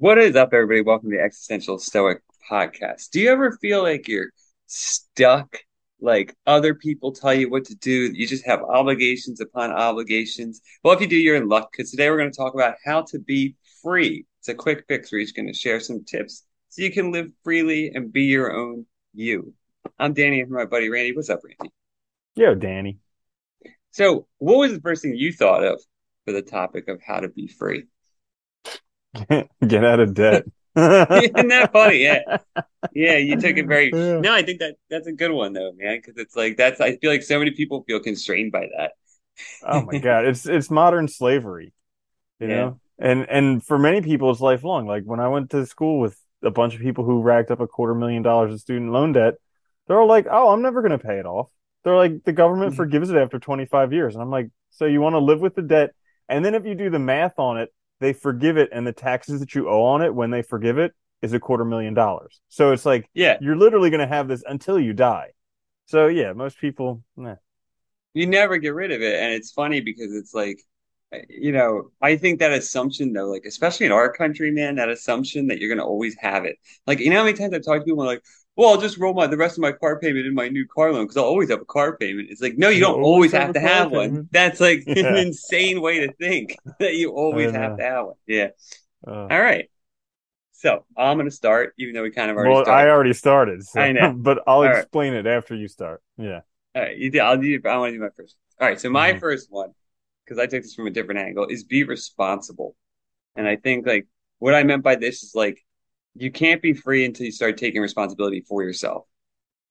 What 0.00 0.16
is 0.16 0.34
up, 0.34 0.54
everybody? 0.54 0.80
Welcome 0.80 1.10
to 1.10 1.18
the 1.18 1.22
Existential 1.22 1.78
Stoic 1.78 2.22
Podcast. 2.50 3.10
Do 3.10 3.20
you 3.20 3.30
ever 3.30 3.58
feel 3.60 3.82
like 3.82 4.08
you're 4.08 4.30
stuck? 4.64 5.58
Like 6.00 6.34
other 6.46 6.74
people 6.74 7.12
tell 7.12 7.34
you 7.34 7.50
what 7.50 7.66
to 7.66 7.74
do, 7.74 8.10
you 8.10 8.26
just 8.26 8.46
have 8.46 8.62
obligations 8.62 9.42
upon 9.42 9.72
obligations. 9.72 10.62
Well, 10.82 10.94
if 10.94 11.02
you 11.02 11.06
do, 11.06 11.16
you're 11.16 11.36
in 11.36 11.50
luck 11.50 11.70
because 11.70 11.90
today 11.90 12.08
we're 12.08 12.16
going 12.16 12.30
to 12.30 12.36
talk 12.36 12.54
about 12.54 12.76
how 12.82 13.02
to 13.10 13.18
be 13.18 13.56
free. 13.82 14.24
It's 14.38 14.48
a 14.48 14.54
quick 14.54 14.86
fix 14.88 15.12
where 15.12 15.18
he's 15.18 15.32
going 15.32 15.48
to 15.48 15.52
share 15.52 15.80
some 15.80 16.02
tips 16.02 16.44
so 16.70 16.80
you 16.80 16.90
can 16.90 17.12
live 17.12 17.30
freely 17.44 17.92
and 17.94 18.10
be 18.10 18.22
your 18.22 18.56
own 18.56 18.86
you. 19.12 19.52
I'm 19.98 20.14
Danny 20.14 20.40
and 20.40 20.50
my 20.50 20.64
buddy 20.64 20.88
Randy. 20.88 21.14
What's 21.14 21.28
up, 21.28 21.40
Randy? 21.44 21.74
Yo, 22.36 22.54
Danny. 22.54 22.96
So, 23.90 24.26
what 24.38 24.60
was 24.60 24.72
the 24.72 24.80
first 24.80 25.02
thing 25.02 25.14
you 25.14 25.30
thought 25.30 25.62
of 25.62 25.78
for 26.24 26.32
the 26.32 26.40
topic 26.40 26.88
of 26.88 27.02
how 27.06 27.20
to 27.20 27.28
be 27.28 27.48
free? 27.48 27.84
Get 29.66 29.84
out 29.84 30.00
of 30.00 30.14
debt. 30.14 30.44
Isn't 30.76 31.48
that 31.48 31.70
funny? 31.72 31.98
Yeah, 31.98 32.38
yeah. 32.94 33.16
You 33.16 33.40
took 33.40 33.56
it 33.56 33.66
very. 33.66 33.90
No, 33.90 34.32
I 34.32 34.42
think 34.42 34.60
that 34.60 34.76
that's 34.88 35.08
a 35.08 35.12
good 35.12 35.32
one 35.32 35.52
though, 35.52 35.72
man. 35.76 35.98
Because 35.98 36.14
it's 36.16 36.36
like 36.36 36.56
that's. 36.56 36.80
I 36.80 36.96
feel 36.96 37.10
like 37.10 37.22
so 37.22 37.38
many 37.38 37.50
people 37.50 37.82
feel 37.82 38.00
constrained 38.00 38.52
by 38.52 38.68
that. 38.78 38.92
oh 39.66 39.82
my 39.82 39.98
god, 39.98 40.26
it's 40.26 40.46
it's 40.46 40.70
modern 40.70 41.08
slavery, 41.08 41.72
you 42.38 42.48
yeah. 42.48 42.54
know. 42.54 42.80
And 43.00 43.28
and 43.28 43.64
for 43.64 43.78
many 43.78 44.00
people, 44.00 44.30
it's 44.30 44.40
lifelong. 44.40 44.86
Like 44.86 45.02
when 45.04 45.18
I 45.18 45.26
went 45.26 45.50
to 45.50 45.66
school 45.66 45.98
with 45.98 46.16
a 46.42 46.50
bunch 46.50 46.74
of 46.74 46.80
people 46.80 47.04
who 47.04 47.20
racked 47.20 47.50
up 47.50 47.60
a 47.60 47.66
quarter 47.66 47.94
million 47.94 48.22
dollars 48.22 48.52
in 48.52 48.58
student 48.58 48.92
loan 48.92 49.12
debt, 49.12 49.34
they're 49.88 50.00
all 50.00 50.06
like, 50.06 50.26
"Oh, 50.30 50.50
I'm 50.50 50.62
never 50.62 50.82
going 50.82 50.96
to 50.96 51.04
pay 51.04 51.18
it 51.18 51.26
off." 51.26 51.50
They're 51.82 51.96
like, 51.96 52.22
"The 52.22 52.32
government 52.32 52.72
mm-hmm. 52.72 52.76
forgives 52.76 53.10
it 53.10 53.16
after 53.16 53.40
25 53.40 53.92
years," 53.92 54.14
and 54.14 54.22
I'm 54.22 54.30
like, 54.30 54.50
"So 54.70 54.84
you 54.84 55.00
want 55.00 55.14
to 55.14 55.18
live 55.18 55.40
with 55.40 55.56
the 55.56 55.62
debt?" 55.62 55.94
And 56.28 56.44
then 56.44 56.54
if 56.54 56.64
you 56.64 56.76
do 56.76 56.90
the 56.90 57.00
math 57.00 57.40
on 57.40 57.58
it, 57.58 57.72
they 58.00 58.12
forgive 58.12 58.56
it 58.56 58.70
and 58.72 58.86
the 58.86 58.92
taxes 58.92 59.40
that 59.40 59.54
you 59.54 59.68
owe 59.68 59.82
on 59.82 60.02
it 60.02 60.14
when 60.14 60.30
they 60.30 60.42
forgive 60.42 60.78
it 60.78 60.92
is 61.22 61.32
a 61.32 61.40
quarter 61.40 61.64
million 61.64 61.94
dollars. 61.94 62.40
So 62.48 62.72
it's 62.72 62.86
like, 62.86 63.08
yeah, 63.14 63.36
you're 63.40 63.56
literally 63.56 63.90
going 63.90 64.00
to 64.00 64.06
have 64.06 64.26
this 64.26 64.42
until 64.46 64.80
you 64.80 64.92
die. 64.92 65.32
So 65.86 66.06
yeah, 66.06 66.32
most 66.32 66.58
people, 66.58 67.02
nah. 67.16 67.36
you 68.14 68.26
never 68.26 68.56
get 68.58 68.74
rid 68.74 68.90
of 68.90 69.02
it. 69.02 69.20
And 69.20 69.32
it's 69.32 69.52
funny 69.52 69.80
because 69.80 70.14
it's 70.14 70.32
like, 70.32 70.60
eh, 71.12 71.22
you 71.28 71.52
know, 71.52 71.90
I 72.00 72.16
think 72.16 72.38
that 72.38 72.52
assumption 72.52 73.12
though, 73.12 73.26
like, 73.26 73.44
especially 73.44 73.86
in 73.86 73.92
our 73.92 74.10
country, 74.10 74.50
man, 74.50 74.76
that 74.76 74.88
assumption 74.88 75.48
that 75.48 75.58
you're 75.58 75.68
going 75.68 75.78
to 75.78 75.84
always 75.84 76.16
have 76.20 76.44
it. 76.46 76.56
Like, 76.86 77.00
you 77.00 77.10
know 77.10 77.18
how 77.18 77.24
many 77.24 77.36
times 77.36 77.52
I've 77.52 77.64
talked 77.64 77.80
to 77.80 77.84
people 77.84 78.04
like, 78.04 78.22
well, 78.60 78.68
I'll 78.68 78.80
just 78.80 78.98
roll 78.98 79.14
my 79.14 79.26
the 79.26 79.38
rest 79.38 79.56
of 79.56 79.62
my 79.62 79.72
car 79.72 79.98
payment 79.98 80.26
in 80.26 80.34
my 80.34 80.50
new 80.50 80.66
car 80.66 80.92
loan 80.92 81.04
because 81.04 81.16
I'll 81.16 81.24
always 81.24 81.48
have 81.48 81.62
a 81.62 81.64
car 81.64 81.96
payment. 81.96 82.28
It's 82.30 82.42
like, 82.42 82.58
no, 82.58 82.68
you, 82.68 82.74
you 82.74 82.80
don't 82.82 83.00
always 83.00 83.32
have, 83.32 83.44
have 83.44 83.54
to 83.54 83.60
have 83.60 83.90
payment. 83.90 84.12
one. 84.12 84.28
That's 84.32 84.60
like 84.60 84.84
yeah. 84.86 85.06
an 85.06 85.16
insane 85.16 85.80
way 85.80 86.06
to 86.06 86.12
think 86.12 86.58
that 86.78 86.94
you 86.94 87.12
always 87.12 87.52
have 87.52 87.78
to 87.78 87.82
have 87.82 88.04
one. 88.04 88.14
Yeah. 88.26 88.48
Uh, 89.06 89.28
All 89.30 89.40
right. 89.40 89.70
So 90.52 90.84
I'm 90.94 91.16
going 91.16 91.26
to 91.26 91.34
start, 91.34 91.72
even 91.78 91.94
though 91.94 92.02
we 92.02 92.10
kind 92.10 92.30
of 92.30 92.36
already. 92.36 92.52
Well, 92.52 92.64
started. 92.64 92.86
I 92.86 92.90
already 92.90 93.14
started. 93.14 93.66
So, 93.66 93.80
I 93.80 93.92
know, 93.92 94.12
but 94.16 94.42
I'll 94.46 94.58
All 94.58 94.64
explain 94.64 95.14
right. 95.14 95.24
it 95.24 95.26
after 95.26 95.54
you 95.54 95.66
start. 95.66 96.02
Yeah. 96.18 96.40
All 96.74 96.82
right, 96.82 96.98
you 96.98 97.10
do. 97.10 97.20
I'll 97.20 97.38
do. 97.38 97.58
I 97.64 97.78
want 97.78 97.92
to 97.92 97.96
do 97.96 98.02
my 98.02 98.10
first. 98.14 98.36
All 98.60 98.68
right. 98.68 98.78
So 98.78 98.90
my 98.90 99.12
mm-hmm. 99.12 99.20
first 99.20 99.50
one, 99.50 99.70
because 100.26 100.38
I 100.38 100.44
took 100.44 100.62
this 100.62 100.74
from 100.74 100.86
a 100.86 100.90
different 100.90 101.20
angle, 101.20 101.46
is 101.46 101.64
be 101.64 101.84
responsible. 101.84 102.76
And 103.36 103.48
I 103.48 103.56
think 103.56 103.86
like 103.86 104.06
what 104.38 104.54
I 104.54 104.64
meant 104.64 104.82
by 104.82 104.96
this 104.96 105.22
is 105.22 105.34
like 105.34 105.64
you 106.14 106.30
can't 106.30 106.62
be 106.62 106.74
free 106.74 107.04
until 107.04 107.26
you 107.26 107.32
start 107.32 107.56
taking 107.56 107.82
responsibility 107.82 108.40
for 108.40 108.62
yourself. 108.62 109.04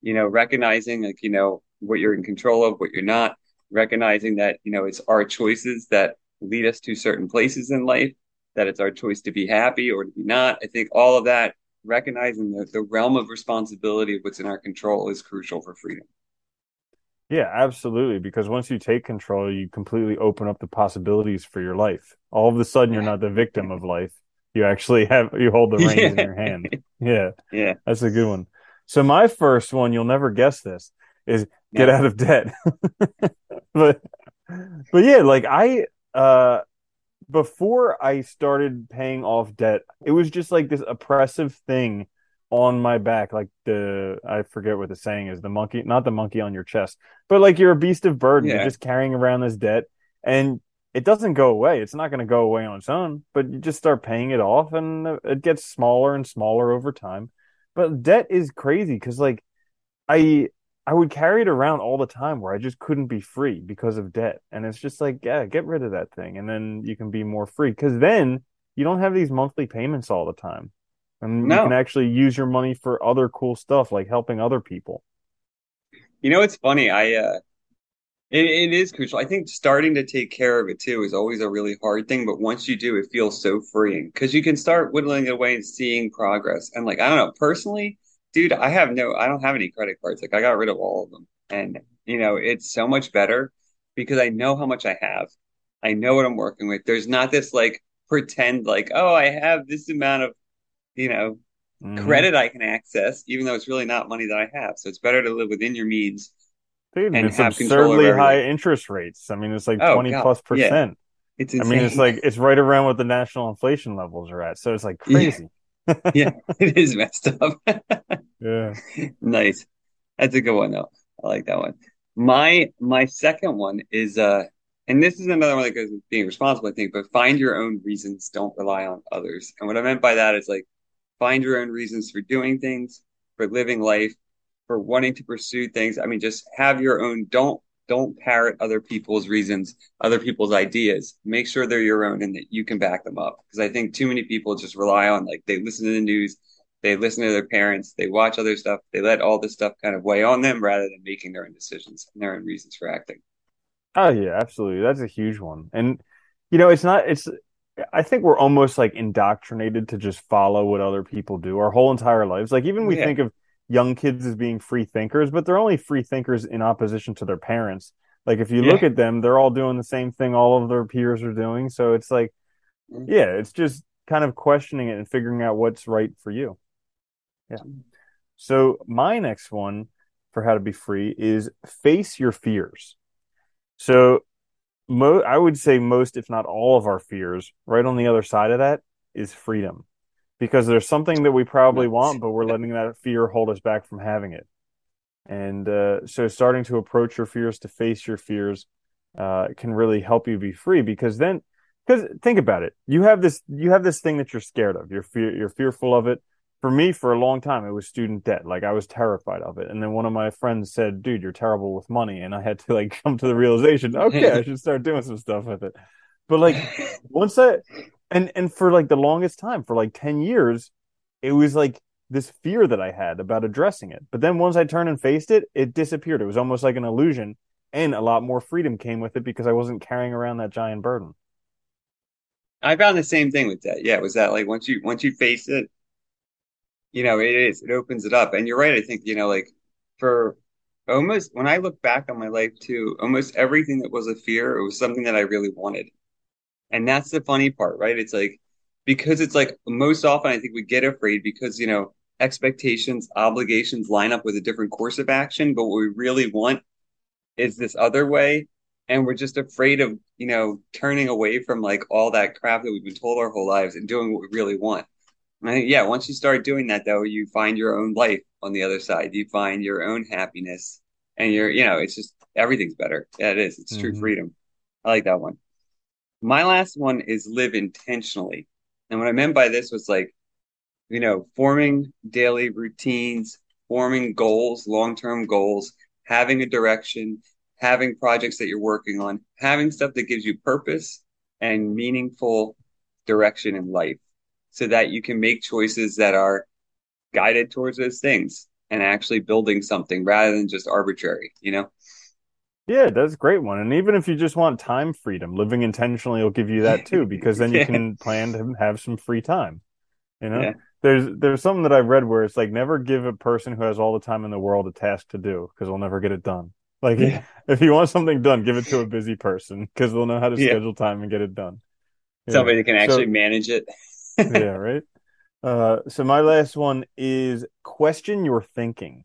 You 0.02 0.14
know, 0.14 0.26
recognizing 0.26 1.04
like, 1.04 1.22
you 1.22 1.30
know, 1.30 1.62
what 1.80 2.00
you're 2.00 2.14
in 2.14 2.22
control 2.22 2.64
of, 2.64 2.78
what 2.78 2.90
you're 2.92 3.02
not, 3.02 3.36
recognizing 3.70 4.36
that, 4.36 4.58
you 4.64 4.72
know, 4.72 4.84
it's 4.84 5.00
our 5.08 5.24
choices 5.24 5.86
that 5.90 6.16
lead 6.40 6.66
us 6.66 6.80
to 6.80 6.94
certain 6.94 7.28
places 7.28 7.70
in 7.70 7.84
life, 7.84 8.12
that 8.56 8.66
it's 8.66 8.80
our 8.80 8.90
choice 8.90 9.20
to 9.22 9.32
be 9.32 9.46
happy 9.46 9.90
or 9.90 10.04
to 10.04 10.10
be 10.10 10.24
not. 10.24 10.58
I 10.62 10.66
think 10.66 10.88
all 10.92 11.18
of 11.18 11.24
that, 11.26 11.54
recognizing 11.84 12.52
the, 12.52 12.66
the 12.72 12.82
realm 12.82 13.16
of 13.16 13.28
responsibility 13.28 14.16
of 14.16 14.22
what's 14.22 14.40
in 14.40 14.46
our 14.46 14.58
control 14.58 15.08
is 15.10 15.22
crucial 15.22 15.62
for 15.62 15.74
freedom. 15.74 16.04
Yeah, 17.28 17.48
absolutely. 17.52 18.18
Because 18.18 18.48
once 18.48 18.70
you 18.70 18.78
take 18.78 19.04
control, 19.04 19.54
you 19.54 19.68
completely 19.68 20.16
open 20.16 20.48
up 20.48 20.58
the 20.58 20.66
possibilities 20.66 21.44
for 21.44 21.60
your 21.62 21.76
life. 21.76 22.16
All 22.30 22.48
of 22.48 22.58
a 22.58 22.64
sudden, 22.64 22.92
you're 22.92 23.02
not 23.02 23.20
the 23.20 23.30
victim 23.30 23.70
of 23.70 23.84
life 23.84 24.12
you 24.54 24.64
actually 24.64 25.04
have 25.06 25.30
you 25.38 25.50
hold 25.50 25.72
the 25.72 25.76
reins 25.78 25.94
yeah. 25.94 26.08
in 26.08 26.16
your 26.16 26.34
hand. 26.34 26.82
Yeah. 27.00 27.30
Yeah. 27.52 27.74
That's 27.86 28.02
a 28.02 28.10
good 28.10 28.28
one. 28.28 28.46
So 28.86 29.02
my 29.02 29.28
first 29.28 29.72
one, 29.72 29.92
you'll 29.92 30.04
never 30.04 30.30
guess 30.30 30.62
this, 30.62 30.92
is 31.26 31.46
get 31.74 31.88
yeah. 31.88 31.96
out 31.96 32.06
of 32.06 32.16
debt. 32.16 32.52
but 33.74 34.00
but 34.92 35.04
yeah, 35.04 35.18
like 35.18 35.44
I 35.44 35.86
uh 36.14 36.60
before 37.30 38.04
I 38.04 38.22
started 38.22 38.90
paying 38.90 39.24
off 39.24 39.54
debt, 39.54 39.82
it 40.04 40.10
was 40.10 40.30
just 40.30 40.50
like 40.50 40.68
this 40.68 40.82
oppressive 40.86 41.54
thing 41.66 42.08
on 42.50 42.80
my 42.80 42.98
back, 42.98 43.32
like 43.32 43.48
the 43.64 44.18
I 44.28 44.42
forget 44.42 44.76
what 44.76 44.88
the 44.88 44.96
saying 44.96 45.28
is, 45.28 45.40
the 45.40 45.48
monkey, 45.48 45.82
not 45.84 46.04
the 46.04 46.10
monkey 46.10 46.40
on 46.40 46.52
your 46.52 46.64
chest, 46.64 46.98
but 47.28 47.40
like 47.40 47.60
you're 47.60 47.70
a 47.70 47.76
beast 47.76 48.06
of 48.06 48.18
burden. 48.18 48.48
Yeah. 48.48 48.56
You're 48.56 48.64
just 48.64 48.80
carrying 48.80 49.14
around 49.14 49.42
this 49.42 49.56
debt, 49.56 49.84
and 50.24 50.60
it 50.92 51.04
doesn't 51.04 51.34
go 51.34 51.50
away. 51.50 51.80
It's 51.80 51.94
not 51.94 52.10
going 52.10 52.20
to 52.20 52.26
go 52.26 52.40
away 52.40 52.64
on 52.66 52.78
its 52.78 52.88
own, 52.88 53.24
but 53.32 53.50
you 53.50 53.58
just 53.58 53.78
start 53.78 54.02
paying 54.02 54.30
it 54.30 54.40
off 54.40 54.72
and 54.72 55.18
it 55.24 55.42
gets 55.42 55.64
smaller 55.64 56.14
and 56.14 56.26
smaller 56.26 56.72
over 56.72 56.92
time. 56.92 57.30
But 57.74 58.02
debt 58.02 58.26
is 58.30 58.50
crazy 58.50 58.94
because 58.94 59.18
like 59.18 59.44
I 60.08 60.48
I 60.86 60.94
would 60.94 61.10
carry 61.10 61.42
it 61.42 61.48
around 61.48 61.80
all 61.80 61.98
the 61.98 62.06
time 62.06 62.40
where 62.40 62.52
I 62.52 62.58
just 62.58 62.78
couldn't 62.80 63.06
be 63.06 63.20
free 63.20 63.60
because 63.60 63.96
of 63.96 64.12
debt. 64.12 64.40
And 64.50 64.66
it's 64.66 64.78
just 64.78 65.00
like, 65.00 65.20
yeah, 65.22 65.46
get 65.46 65.64
rid 65.64 65.84
of 65.84 65.92
that 65.92 66.10
thing 66.10 66.38
and 66.38 66.48
then 66.48 66.82
you 66.84 66.96
can 66.96 67.10
be 67.10 67.22
more 67.22 67.46
free 67.46 67.72
cuz 67.72 67.98
then 67.98 68.42
you 68.74 68.82
don't 68.82 69.00
have 69.00 69.14
these 69.14 69.30
monthly 69.30 69.66
payments 69.66 70.10
all 70.10 70.26
the 70.26 70.32
time. 70.32 70.72
And 71.20 71.44
no. 71.44 71.56
you 71.56 71.62
can 71.64 71.72
actually 71.72 72.08
use 72.08 72.36
your 72.36 72.46
money 72.46 72.74
for 72.74 73.04
other 73.04 73.28
cool 73.28 73.54
stuff 73.54 73.92
like 73.92 74.08
helping 74.08 74.40
other 74.40 74.60
people. 74.60 75.04
You 76.20 76.30
know, 76.30 76.40
it's 76.42 76.56
funny. 76.56 76.90
I 76.90 77.12
uh 77.14 77.38
it, 78.30 78.44
it 78.44 78.72
is 78.72 78.92
crucial. 78.92 79.18
I 79.18 79.24
think 79.24 79.48
starting 79.48 79.94
to 79.94 80.06
take 80.06 80.30
care 80.30 80.60
of 80.60 80.68
it 80.68 80.78
too 80.78 81.02
is 81.02 81.12
always 81.12 81.40
a 81.40 81.48
really 81.48 81.76
hard 81.82 82.06
thing, 82.06 82.26
but 82.26 82.40
once 82.40 82.68
you 82.68 82.76
do, 82.76 82.96
it 82.96 83.08
feels 83.10 83.42
so 83.42 83.60
freeing 83.60 84.10
because 84.12 84.32
you 84.32 84.42
can 84.42 84.56
start 84.56 84.92
whittling 84.92 85.26
it 85.26 85.32
away 85.32 85.54
and 85.54 85.64
seeing 85.64 86.10
progress. 86.10 86.70
And 86.74 86.86
like, 86.86 87.00
I 87.00 87.08
don't 87.08 87.18
know, 87.18 87.32
personally, 87.32 87.98
dude, 88.32 88.52
I 88.52 88.68
have 88.68 88.92
no, 88.92 89.14
I 89.14 89.26
don't 89.26 89.42
have 89.42 89.56
any 89.56 89.70
credit 89.70 89.96
cards. 90.00 90.22
Like, 90.22 90.34
I 90.34 90.40
got 90.40 90.56
rid 90.56 90.68
of 90.68 90.76
all 90.76 91.04
of 91.04 91.10
them. 91.10 91.26
And, 91.48 91.80
you 92.04 92.18
know, 92.18 92.36
it's 92.36 92.72
so 92.72 92.86
much 92.86 93.10
better 93.12 93.52
because 93.96 94.18
I 94.18 94.28
know 94.28 94.56
how 94.56 94.66
much 94.66 94.86
I 94.86 94.96
have. 95.00 95.28
I 95.82 95.94
know 95.94 96.14
what 96.14 96.26
I'm 96.26 96.36
working 96.36 96.68
with. 96.68 96.82
There's 96.84 97.08
not 97.08 97.32
this 97.32 97.52
like 97.52 97.82
pretend, 98.08 98.66
like, 98.66 98.90
oh, 98.94 99.14
I 99.14 99.30
have 99.30 99.66
this 99.66 99.88
amount 99.88 100.22
of, 100.22 100.34
you 100.94 101.08
know, 101.08 101.38
mm-hmm. 101.82 102.04
credit 102.04 102.36
I 102.36 102.48
can 102.48 102.62
access, 102.62 103.24
even 103.26 103.44
though 103.44 103.54
it's 103.54 103.68
really 103.68 103.86
not 103.86 104.08
money 104.08 104.26
that 104.26 104.38
I 104.38 104.56
have. 104.56 104.74
So 104.76 104.88
it's 104.88 104.98
better 104.98 105.22
to 105.22 105.34
live 105.34 105.48
within 105.48 105.74
your 105.74 105.86
means 105.86 106.32
Dude, 106.94 107.14
and 107.14 107.26
it's 107.26 107.38
absurdly 107.38 108.10
high 108.10 108.42
interest 108.42 108.90
rates. 108.90 109.30
I 109.30 109.36
mean, 109.36 109.52
it's 109.52 109.68
like 109.68 109.78
oh, 109.80 109.94
20 109.94 110.10
God. 110.10 110.22
plus 110.22 110.42
percent. 110.42 110.90
Yeah. 110.90 111.44
It's 111.44 111.54
insane. 111.54 111.72
I 111.72 111.74
mean, 111.76 111.84
it's 111.84 111.96
like 111.96 112.20
it's 112.22 112.36
right 112.36 112.58
around 112.58 112.86
what 112.86 112.96
the 112.98 113.04
national 113.04 113.48
inflation 113.48 113.96
levels 113.96 114.30
are 114.30 114.42
at. 114.42 114.58
So 114.58 114.74
it's 114.74 114.84
like 114.84 114.98
crazy. 114.98 115.48
Yeah, 115.88 115.96
yeah 116.14 116.30
it 116.60 116.76
is 116.76 116.94
messed 116.94 117.26
up. 117.26 117.58
yeah. 118.40 118.74
Nice. 119.20 119.66
That's 120.18 120.34
a 120.34 120.40
good 120.40 120.54
one 120.54 120.70
though. 120.70 120.90
I 121.24 121.26
like 121.26 121.46
that 121.46 121.58
one. 121.58 121.74
My 122.14 122.70
my 122.78 123.06
second 123.06 123.56
one 123.56 123.80
is 123.90 124.18
uh 124.18 124.44
and 124.86 125.02
this 125.02 125.18
is 125.18 125.26
another 125.26 125.56
one 125.56 125.64
that 125.64 125.74
goes 125.74 125.88
with 125.90 126.02
being 126.10 126.26
responsible, 126.26 126.68
I 126.68 126.72
think, 126.72 126.92
but 126.92 127.10
find 127.12 127.38
your 127.38 127.56
own 127.56 127.80
reasons, 127.82 128.28
don't 128.28 128.52
rely 128.56 128.86
on 128.86 129.02
others. 129.10 129.52
And 129.58 129.66
what 129.66 129.78
I 129.78 129.82
meant 129.82 130.02
by 130.02 130.16
that 130.16 130.34
is 130.34 130.48
like 130.48 130.64
find 131.18 131.42
your 131.42 131.60
own 131.60 131.70
reasons 131.70 132.10
for 132.10 132.20
doing 132.20 132.60
things, 132.60 133.02
for 133.36 133.48
living 133.48 133.80
life, 133.80 134.12
for 134.70 134.78
wanting 134.78 135.12
to 135.12 135.24
pursue 135.24 135.66
things. 135.66 135.98
I 135.98 136.06
mean, 136.06 136.20
just 136.20 136.48
have 136.54 136.80
your 136.80 137.02
own. 137.02 137.26
Don't 137.28 137.60
don't 137.88 138.16
parrot 138.20 138.54
other 138.60 138.80
people's 138.80 139.26
reasons, 139.26 139.74
other 140.00 140.20
people's 140.20 140.52
ideas. 140.52 141.18
Make 141.24 141.48
sure 141.48 141.66
they're 141.66 141.82
your 141.82 142.04
own 142.04 142.22
and 142.22 142.36
that 142.36 142.44
you 142.50 142.64
can 142.64 142.78
back 142.78 143.02
them 143.02 143.18
up. 143.18 143.38
Because 143.44 143.68
I 143.68 143.72
think 143.72 143.94
too 143.94 144.06
many 144.06 144.22
people 144.22 144.54
just 144.54 144.76
rely 144.76 145.08
on 145.08 145.26
like 145.26 145.42
they 145.48 145.60
listen 145.60 145.86
to 145.86 145.92
the 145.94 146.00
news, 146.00 146.36
they 146.82 146.94
listen 146.94 147.24
to 147.24 147.32
their 147.32 147.48
parents, 147.48 147.94
they 147.98 148.06
watch 148.06 148.38
other 148.38 148.56
stuff, 148.56 148.78
they 148.92 149.00
let 149.00 149.20
all 149.20 149.40
this 149.40 149.54
stuff 149.54 149.72
kind 149.82 149.96
of 149.96 150.04
weigh 150.04 150.22
on 150.22 150.40
them 150.40 150.62
rather 150.62 150.84
than 150.84 151.00
making 151.02 151.32
their 151.32 151.46
own 151.46 151.52
decisions 151.52 152.06
and 152.14 152.22
their 152.22 152.36
own 152.36 152.44
reasons 152.44 152.76
for 152.76 152.88
acting. 152.88 153.20
Oh 153.96 154.10
yeah, 154.10 154.38
absolutely. 154.40 154.82
That's 154.82 155.00
a 155.00 155.08
huge 155.08 155.40
one. 155.40 155.68
And 155.72 156.00
you 156.52 156.58
know, 156.58 156.68
it's 156.68 156.84
not 156.84 157.08
it's 157.08 157.26
I 157.92 158.04
think 158.04 158.22
we're 158.22 158.38
almost 158.38 158.78
like 158.78 158.94
indoctrinated 158.94 159.88
to 159.88 159.98
just 159.98 160.20
follow 160.28 160.64
what 160.64 160.80
other 160.80 161.02
people 161.02 161.38
do 161.38 161.58
our 161.58 161.72
whole 161.72 161.90
entire 161.90 162.24
lives. 162.24 162.52
Like 162.52 162.66
even 162.66 162.86
we 162.86 162.96
yeah. 162.96 163.06
think 163.06 163.18
of 163.18 163.32
young 163.70 163.94
kids 163.94 164.26
as 164.26 164.34
being 164.34 164.58
free 164.58 164.84
thinkers, 164.84 165.30
but 165.30 165.46
they're 165.46 165.56
only 165.56 165.76
free 165.76 166.02
thinkers 166.02 166.44
in 166.44 166.60
opposition 166.60 167.14
to 167.14 167.24
their 167.24 167.36
parents. 167.36 167.92
Like 168.26 168.40
if 168.40 168.50
you 168.50 168.64
yeah. 168.64 168.72
look 168.72 168.82
at 168.82 168.96
them, 168.96 169.20
they're 169.20 169.38
all 169.38 169.50
doing 169.50 169.76
the 169.76 169.84
same 169.84 170.10
thing 170.10 170.34
all 170.34 170.60
of 170.60 170.68
their 170.68 170.84
peers 170.84 171.22
are 171.22 171.32
doing. 171.32 171.68
So 171.68 171.94
it's 171.94 172.10
like, 172.10 172.34
mm-hmm. 172.92 173.10
yeah, 173.10 173.26
it's 173.26 173.52
just 173.52 173.84
kind 174.08 174.24
of 174.24 174.34
questioning 174.34 174.88
it 174.88 174.98
and 174.98 175.08
figuring 175.08 175.40
out 175.40 175.56
what's 175.56 175.86
right 175.86 176.10
for 176.24 176.32
you. 176.32 176.58
Yeah. 177.48 177.58
So 178.36 178.78
my 178.88 179.20
next 179.20 179.52
one 179.52 179.86
for 180.32 180.42
how 180.42 180.54
to 180.54 180.60
be 180.60 180.72
free 180.72 181.14
is 181.16 181.48
face 181.64 182.18
your 182.18 182.32
fears. 182.32 182.96
So 183.76 184.24
mo- 184.88 185.22
I 185.22 185.38
would 185.38 185.56
say 185.56 185.78
most, 185.78 186.16
if 186.16 186.28
not 186.28 186.44
all 186.44 186.76
of 186.76 186.86
our 186.86 186.98
fears, 186.98 187.52
right 187.66 187.86
on 187.86 187.96
the 187.96 188.08
other 188.08 188.22
side 188.22 188.50
of 188.50 188.58
that 188.58 188.80
is 189.14 189.32
freedom. 189.32 189.84
Because 190.40 190.66
there's 190.66 190.88
something 190.88 191.22
that 191.22 191.32
we 191.32 191.44
probably 191.44 191.86
want, 191.86 192.20
but 192.20 192.30
we're 192.30 192.46
letting 192.46 192.70
that 192.70 192.96
fear 192.96 193.28
hold 193.28 193.50
us 193.50 193.60
back 193.60 193.86
from 193.86 194.00
having 194.00 194.32
it. 194.32 194.46
And 195.26 195.68
uh, 195.68 196.06
so, 196.06 196.26
starting 196.26 196.64
to 196.64 196.78
approach 196.78 197.18
your 197.18 197.26
fears, 197.26 197.58
to 197.60 197.68
face 197.68 198.06
your 198.06 198.16
fears, 198.16 198.66
uh, 199.16 199.48
can 199.56 199.72
really 199.72 200.00
help 200.00 200.26
you 200.26 200.38
be 200.38 200.52
free. 200.52 200.80
Because 200.80 201.18
then, 201.18 201.42
because 201.86 202.08
think 202.22 202.38
about 202.38 202.62
it, 202.62 202.74
you 202.86 203.02
have 203.02 203.20
this, 203.20 203.42
you 203.46 203.70
have 203.70 203.84
this 203.84 204.00
thing 204.00 204.16
that 204.16 204.32
you're 204.32 204.40
scared 204.40 204.76
of. 204.76 204.90
You're 204.90 205.02
fear, 205.02 205.36
you're 205.36 205.50
fearful 205.50 205.94
of 205.94 206.06
it. 206.06 206.22
For 206.62 206.70
me, 206.70 206.92
for 206.92 207.12
a 207.12 207.18
long 207.18 207.40
time, 207.40 207.64
it 207.64 207.70
was 207.70 207.86
student 207.86 208.24
debt. 208.24 208.46
Like 208.46 208.64
I 208.64 208.72
was 208.72 208.86
terrified 208.86 209.42
of 209.42 209.58
it. 209.58 209.70
And 209.70 209.82
then 209.82 209.92
one 209.92 210.04
of 210.04 210.12
my 210.12 210.30
friends 210.30 210.72
said, 210.72 211.02
"Dude, 211.02 211.22
you're 211.22 211.32
terrible 211.32 211.74
with 211.74 211.88
money," 211.90 212.20
and 212.22 212.34
I 212.34 212.40
had 212.40 212.60
to 212.60 212.74
like 212.74 213.00
come 213.04 213.18
to 213.18 213.26
the 213.26 213.36
realization, 213.36 213.94
okay, 213.94 214.30
I 214.30 214.42
should 214.44 214.58
start 214.58 214.82
doing 214.82 215.02
some 215.02 215.18
stuff 215.18 215.44
with 215.44 215.62
it. 215.62 215.74
But 216.28 216.40
like 216.40 216.56
once 217.08 217.38
I 217.38 217.58
and 218.10 218.32
and 218.34 218.52
for 218.52 218.72
like 218.72 218.88
the 218.88 218.96
longest 218.96 219.38
time, 219.38 219.64
for 219.64 219.76
like 219.76 219.92
ten 219.94 220.20
years, 220.20 220.70
it 221.22 221.32
was 221.32 221.54
like 221.54 221.80
this 222.10 222.30
fear 222.42 222.66
that 222.66 222.80
I 222.80 222.90
had 222.92 223.20
about 223.20 223.44
addressing 223.44 223.92
it. 223.92 224.04
But 224.10 224.20
then 224.20 224.38
once 224.38 224.56
I 224.56 224.64
turned 224.64 224.88
and 224.88 225.00
faced 225.00 225.30
it, 225.30 225.44
it 225.54 225.74
disappeared. 225.74 226.22
It 226.22 226.26
was 226.26 226.36
almost 226.36 226.62
like 226.64 226.76
an 226.76 226.84
illusion, 226.84 227.36
and 227.72 227.94
a 227.94 228.00
lot 228.00 228.22
more 228.22 228.40
freedom 228.40 228.78
came 228.78 229.00
with 229.00 229.16
it 229.16 229.24
because 229.24 229.46
I 229.46 229.52
wasn't 229.52 229.82
carrying 229.82 230.12
around 230.12 230.38
that 230.38 230.50
giant 230.50 230.82
burden. 230.82 231.14
I 232.62 232.76
found 232.76 232.96
the 232.98 233.02
same 233.04 233.30
thing 233.30 233.48
with 233.48 233.62
that. 233.62 233.84
Yeah, 233.84 233.96
it 233.96 234.02
was 234.02 234.14
that 234.14 234.32
like 234.32 234.46
once 234.46 234.68
you 234.68 234.80
once 234.84 235.02
you 235.04 235.12
face 235.12 235.48
it, 235.48 235.70
you 236.92 237.02
know, 237.04 237.20
it 237.20 237.34
is 237.34 237.62
it 237.62 237.70
opens 237.70 238.04
it 238.04 238.12
up. 238.12 238.34
And 238.34 238.46
you're 238.48 238.58
right. 238.58 238.74
I 238.74 238.82
think 238.82 239.02
you 239.04 239.14
know, 239.14 239.28
like 239.28 239.48
for 239.98 240.36
almost 240.88 241.30
when 241.34 241.46
I 241.48 241.58
look 241.58 241.80
back 241.82 242.06
on 242.10 242.18
my 242.18 242.28
life 242.28 242.52
too, 242.60 242.96
almost 243.00 243.36
everything 243.36 243.80
that 243.80 243.92
was 243.92 244.06
a 244.08 244.16
fear, 244.16 244.56
it 244.58 244.64
was 244.64 244.78
something 244.78 245.04
that 245.04 245.16
I 245.16 245.20
really 245.20 245.50
wanted. 245.54 245.86
And 246.70 246.86
that's 246.88 247.10
the 247.10 247.20
funny 247.20 247.50
part, 247.50 247.78
right? 247.78 247.98
It's 247.98 248.12
like 248.12 248.40
because 248.84 249.20
it's 249.20 249.34
like 249.34 249.58
most 249.66 250.04
often 250.04 250.30
I 250.30 250.38
think 250.38 250.54
we 250.54 250.62
get 250.62 250.84
afraid 250.84 251.22
because, 251.22 251.58
you 251.58 251.66
know, 251.66 251.94
expectations, 252.20 253.08
obligations 253.16 253.88
line 253.88 254.12
up 254.12 254.24
with 254.24 254.36
a 254.36 254.40
different 254.40 254.70
course 254.72 254.98
of 254.98 255.08
action, 255.08 255.54
but 255.54 255.64
what 255.66 255.76
we 255.78 255.88
really 255.94 256.30
want 256.30 256.62
is 257.36 257.56
this 257.56 257.76
other 257.76 258.06
way. 258.06 258.46
And 258.88 259.06
we're 259.06 259.14
just 259.14 259.36
afraid 259.36 259.80
of, 259.80 259.98
you 260.18 260.26
know, 260.26 260.60
turning 260.72 261.08
away 261.08 261.42
from 261.42 261.62
like 261.62 261.84
all 261.90 262.10
that 262.12 262.38
crap 262.40 262.62
that 262.64 262.70
we've 262.72 262.84
been 262.84 262.94
told 262.94 263.18
our 263.18 263.30
whole 263.30 263.46
lives 263.48 263.76
and 263.76 263.86
doing 263.88 264.12
what 264.12 264.22
we 264.22 264.28
really 264.32 264.56
want. 264.58 264.86
And 265.42 265.50
I 265.50 265.54
think, 265.54 265.70
yeah, 265.70 265.82
once 265.84 266.08
you 266.08 266.14
start 266.14 266.44
doing 266.44 266.68
that 266.68 266.84
though, 266.84 267.02
you 267.02 267.26
find 267.26 267.58
your 267.58 267.78
own 267.78 267.94
life 267.94 268.20
on 268.42 268.52
the 268.52 268.62
other 268.64 268.80
side. 268.80 269.14
You 269.14 269.26
find 269.30 269.64
your 269.64 269.82
own 269.84 270.04
happiness 270.04 270.80
and 271.16 271.32
you're, 271.32 271.50
you 271.50 271.66
know, 271.66 271.78
it's 271.78 271.94
just 271.94 272.14
everything's 272.36 272.74
better. 272.74 273.08
Yeah, 273.18 273.32
it 273.32 273.38
is. 273.38 273.58
It's 273.58 273.76
true 273.76 273.92
Mm-hmm. 273.92 273.94
freedom. 273.94 274.34
I 274.84 274.90
like 274.90 275.04
that 275.04 275.20
one. 275.20 275.38
My 276.22 276.44
last 276.44 276.76
one 276.76 277.00
is 277.00 277.28
live 277.30 277.54
intentionally. 277.54 278.46
And 278.90 278.98
what 278.98 279.08
I 279.08 279.12
meant 279.12 279.34
by 279.34 279.48
this 279.48 279.72
was 279.72 279.88
like, 279.88 280.14
you 280.88 281.00
know, 281.00 281.26
forming 281.36 281.92
daily 282.08 282.50
routines, 282.50 283.38
forming 283.68 284.14
goals, 284.14 284.66
long-term 284.66 285.26
goals, 285.26 285.72
having 286.04 286.42
a 286.42 286.46
direction, 286.46 287.22
having 287.56 287.96
projects 287.96 288.38
that 288.38 288.48
you're 288.48 288.60
working 288.60 289.00
on, 289.00 289.20
having 289.38 289.70
stuff 289.70 289.94
that 289.94 290.08
gives 290.08 290.24
you 290.24 290.36
purpose 290.38 291.02
and 291.40 291.74
meaningful 291.74 292.56
direction 293.06 293.54
in 293.54 293.70
life 293.70 293.98
so 294.50 294.66
that 294.66 294.90
you 294.90 295.00
can 295.00 295.20
make 295.20 295.42
choices 295.42 295.96
that 295.96 296.14
are 296.14 296.46
guided 297.14 297.50
towards 297.50 297.78
those 297.78 298.00
things 298.00 298.48
and 298.70 298.82
actually 298.82 299.20
building 299.20 299.62
something 299.62 300.04
rather 300.04 300.36
than 300.36 300.48
just 300.48 300.68
arbitrary, 300.68 301.32
you 301.40 301.52
know? 301.52 301.70
Yeah, 302.66 302.90
that's 302.90 303.14
a 303.14 303.16
great 303.16 303.42
one. 303.42 303.58
And 303.58 303.72
even 303.74 303.94
if 303.94 304.06
you 304.06 304.14
just 304.14 304.36
want 304.36 304.60
time 304.60 304.92
freedom, 304.92 305.34
living 305.34 305.62
intentionally 305.62 306.22
will 306.22 306.30
give 306.30 306.48
you 306.50 306.62
that 306.62 306.86
too, 306.86 307.04
because 307.06 307.38
then 307.38 307.52
you 307.52 307.60
Yeah. 307.60 307.64
can 307.66 307.96
plan 307.96 308.32
to 308.32 308.54
have 308.58 308.80
some 308.80 308.96
free 308.96 309.22
time. 309.22 309.60
You 310.20 310.28
know, 310.28 310.40
Yeah. 310.40 310.52
there's 310.82 311.08
there's 311.18 311.42
something 311.42 311.64
that 311.64 311.72
I've 311.72 311.86
read 311.86 312.04
where 312.04 312.22
it's 312.22 312.36
like 312.36 312.50
never 312.52 312.78
give 312.78 313.04
a 313.06 313.12
person 313.12 313.54
who 313.54 313.62
has 313.64 313.78
all 313.78 313.94
the 313.98 314.04
time 314.04 314.24
in 314.24 314.30
the 314.30 314.38
world 314.38 314.68
a 314.68 314.72
task 314.72 315.08
to 315.08 315.18
do 315.18 315.50
because 315.52 315.68
they'll 315.68 315.78
never 315.78 315.98
get 316.00 316.12
it 316.12 316.22
done. 316.22 316.52
Like 316.82 316.98
Yeah. 316.98 317.24
if 317.48 317.60
you 317.60 317.72
want 317.72 317.88
something 317.88 318.22
done, 318.22 318.44
give 318.44 318.56
it 318.56 318.66
to 318.66 318.80
a 318.80 318.86
busy 318.86 319.16
person 319.16 319.66
because 319.74 319.92
they'll 319.92 320.06
know 320.06 320.20
how 320.20 320.28
to 320.28 320.36
schedule 320.36 320.74
time 320.74 321.02
and 321.02 321.10
get 321.10 321.20
it 321.22 321.34
done. 321.34 321.60
Yeah. 322.26 322.34
Somebody 322.34 322.58
that 322.58 322.64
can 322.64 322.76
So- 322.76 322.82
actually 322.84 323.06
manage 323.06 323.48
it. 323.48 323.64
yeah, 324.18 324.56
right. 324.56 324.82
Uh, 325.42 325.78
so 325.88 326.04
my 326.04 326.20
last 326.20 326.56
one 326.56 326.84
is 326.96 327.46
question 327.62 328.24
your 328.26 328.42
thinking 328.42 329.04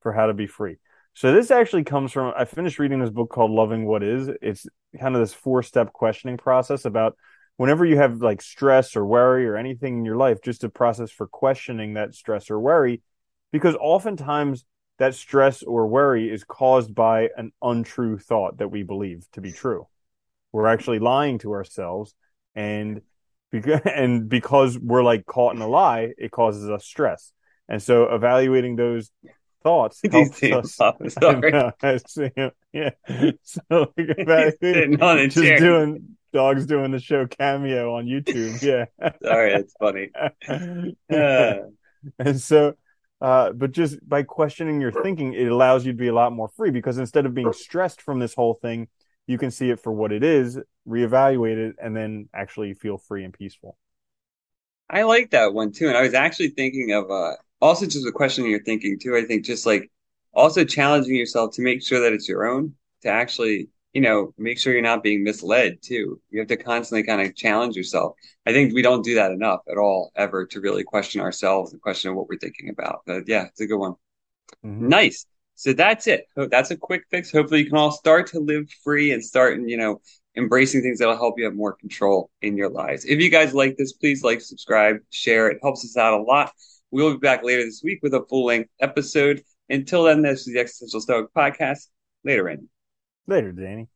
for 0.00 0.12
how 0.12 0.26
to 0.26 0.34
be 0.34 0.48
free. 0.48 0.76
So 1.16 1.32
this 1.32 1.50
actually 1.50 1.84
comes 1.84 2.12
from 2.12 2.34
I 2.36 2.44
finished 2.44 2.78
reading 2.78 3.00
this 3.00 3.08
book 3.08 3.30
called 3.30 3.50
Loving 3.50 3.86
What 3.86 4.02
Is. 4.02 4.28
It's 4.42 4.66
kind 5.00 5.14
of 5.14 5.22
this 5.22 5.32
four-step 5.32 5.94
questioning 5.94 6.36
process 6.36 6.84
about 6.84 7.16
whenever 7.56 7.86
you 7.86 7.96
have 7.96 8.20
like 8.20 8.42
stress 8.42 8.94
or 8.94 9.06
worry 9.06 9.46
or 9.46 9.56
anything 9.56 9.96
in 9.96 10.04
your 10.04 10.18
life, 10.18 10.42
just 10.44 10.62
a 10.62 10.68
process 10.68 11.10
for 11.10 11.26
questioning 11.26 11.94
that 11.94 12.14
stress 12.14 12.50
or 12.50 12.60
worry, 12.60 13.00
because 13.50 13.74
oftentimes 13.76 14.66
that 14.98 15.14
stress 15.14 15.62
or 15.62 15.86
worry 15.86 16.30
is 16.30 16.44
caused 16.44 16.94
by 16.94 17.30
an 17.38 17.50
untrue 17.62 18.18
thought 18.18 18.58
that 18.58 18.68
we 18.68 18.82
believe 18.82 19.24
to 19.32 19.40
be 19.40 19.52
true. 19.52 19.86
We're 20.52 20.66
actually 20.66 20.98
lying 20.98 21.38
to 21.38 21.52
ourselves 21.52 22.14
and 22.54 23.00
because 23.50 23.80
and 23.86 24.28
because 24.28 24.78
we're 24.78 25.02
like 25.02 25.24
caught 25.24 25.54
in 25.54 25.62
a 25.62 25.66
lie, 25.66 26.12
it 26.18 26.30
causes 26.30 26.68
us 26.68 26.84
stress. 26.84 27.32
And 27.70 27.82
so 27.82 28.14
evaluating 28.14 28.76
those 28.76 29.10
thoughts 29.66 30.00
These 30.02 30.12
helps 30.12 30.40
two- 30.40 30.54
us. 30.54 30.76
oh, 30.80 30.92
I 31.00 31.08
sorry. 31.08 31.52
I 31.82 31.96
see 32.06 32.30
him. 32.36 32.50
Yeah. 32.72 32.90
So 33.42 33.60
like 33.70 33.92
evaluating, 33.96 34.58
Sitting 34.60 35.02
on 35.02 35.18
a 35.18 35.24
just 35.28 35.36
chair. 35.44 35.58
doing 35.58 36.16
dogs 36.32 36.66
doing 36.66 36.90
the 36.92 37.00
show 37.00 37.26
cameo 37.26 37.94
on 37.96 38.06
YouTube. 38.06 38.60
Yeah. 38.62 38.86
Sorry, 39.22 39.54
it's 39.54 39.74
funny. 39.80 40.10
Uh, 40.48 41.54
and 42.18 42.40
so 42.40 42.74
uh, 43.20 43.50
but 43.52 43.72
just 43.72 44.06
by 44.06 44.22
questioning 44.22 44.80
your 44.80 44.92
thinking, 44.92 45.32
it 45.32 45.46
allows 45.50 45.86
you 45.86 45.92
to 45.92 45.98
be 45.98 46.08
a 46.08 46.14
lot 46.14 46.32
more 46.32 46.48
free 46.56 46.70
because 46.70 46.98
instead 46.98 47.24
of 47.26 47.32
being 47.34 47.52
stressed 47.52 48.02
from 48.02 48.18
this 48.18 48.34
whole 48.34 48.54
thing, 48.60 48.88
you 49.26 49.38
can 49.38 49.50
see 49.50 49.70
it 49.70 49.80
for 49.82 49.90
what 49.90 50.12
it 50.12 50.22
is, 50.22 50.58
reevaluate 50.86 51.56
it, 51.56 51.76
and 51.82 51.96
then 51.96 52.28
actually 52.34 52.74
feel 52.74 52.98
free 52.98 53.24
and 53.24 53.32
peaceful. 53.32 53.76
I 54.90 55.02
like 55.04 55.30
that 55.30 55.54
one 55.54 55.72
too. 55.72 55.88
And 55.88 55.96
I 55.96 56.02
was 56.02 56.14
actually 56.14 56.50
thinking 56.50 56.92
of 56.92 57.10
uh 57.10 57.32
also 57.60 57.86
just 57.86 58.06
a 58.06 58.12
question 58.12 58.44
you're 58.46 58.62
thinking 58.62 58.98
too. 58.98 59.16
I 59.16 59.24
think 59.24 59.44
just 59.44 59.66
like 59.66 59.90
also 60.34 60.64
challenging 60.64 61.14
yourself 61.16 61.54
to 61.54 61.62
make 61.62 61.82
sure 61.82 62.00
that 62.00 62.12
it's 62.12 62.28
your 62.28 62.46
own, 62.46 62.74
to 63.02 63.08
actually, 63.08 63.68
you 63.92 64.00
know, 64.02 64.34
make 64.36 64.58
sure 64.58 64.72
you're 64.72 64.82
not 64.82 65.02
being 65.02 65.24
misled 65.24 65.78
too. 65.82 66.20
You 66.30 66.40
have 66.40 66.48
to 66.48 66.56
constantly 66.56 67.06
kind 67.06 67.26
of 67.26 67.34
challenge 67.34 67.76
yourself. 67.76 68.16
I 68.46 68.52
think 68.52 68.74
we 68.74 68.82
don't 68.82 69.04
do 69.04 69.14
that 69.14 69.30
enough 69.32 69.60
at 69.70 69.78
all 69.78 70.12
ever 70.16 70.46
to 70.46 70.60
really 70.60 70.84
question 70.84 71.20
ourselves 71.20 71.72
and 71.72 71.80
question 71.80 72.14
what 72.14 72.28
we're 72.28 72.38
thinking 72.38 72.68
about. 72.68 73.00
But 73.06 73.26
yeah, 73.26 73.46
it's 73.46 73.60
a 73.60 73.66
good 73.66 73.78
one. 73.78 73.94
Mhm. 74.64 74.88
Nice. 74.88 75.26
So 75.54 75.72
that's 75.72 76.06
it. 76.06 76.26
That's 76.36 76.70
a 76.70 76.76
quick 76.76 77.04
fix. 77.10 77.32
Hopefully 77.32 77.60
you 77.60 77.66
can 77.66 77.78
all 77.78 77.90
start 77.90 78.26
to 78.28 78.40
live 78.40 78.68
free 78.84 79.12
and 79.12 79.24
start, 79.24 79.56
and 79.58 79.70
you 79.70 79.78
know, 79.78 80.02
embracing 80.36 80.82
things 80.82 80.98
that'll 80.98 81.16
help 81.16 81.38
you 81.38 81.46
have 81.46 81.54
more 81.54 81.72
control 81.72 82.30
in 82.42 82.58
your 82.58 82.68
lives. 82.68 83.06
If 83.06 83.20
you 83.20 83.30
guys 83.30 83.54
like 83.54 83.78
this, 83.78 83.94
please 83.94 84.22
like, 84.22 84.42
subscribe, 84.42 84.98
share. 85.08 85.48
It 85.48 85.60
helps 85.62 85.82
us 85.82 85.96
out 85.96 86.20
a 86.20 86.22
lot. 86.22 86.52
We'll 86.90 87.12
be 87.12 87.18
back 87.18 87.42
later 87.42 87.64
this 87.64 87.82
week 87.82 88.00
with 88.02 88.14
a 88.14 88.24
full 88.28 88.46
length 88.46 88.70
episode. 88.80 89.42
Until 89.68 90.04
then, 90.04 90.22
this 90.22 90.46
is 90.46 90.54
the 90.54 90.60
Existential 90.60 91.00
Stoic 91.00 91.26
Podcast. 91.36 91.88
Later, 92.24 92.44
Randy. 92.44 92.68
Later, 93.26 93.52
Danny. 93.52 93.88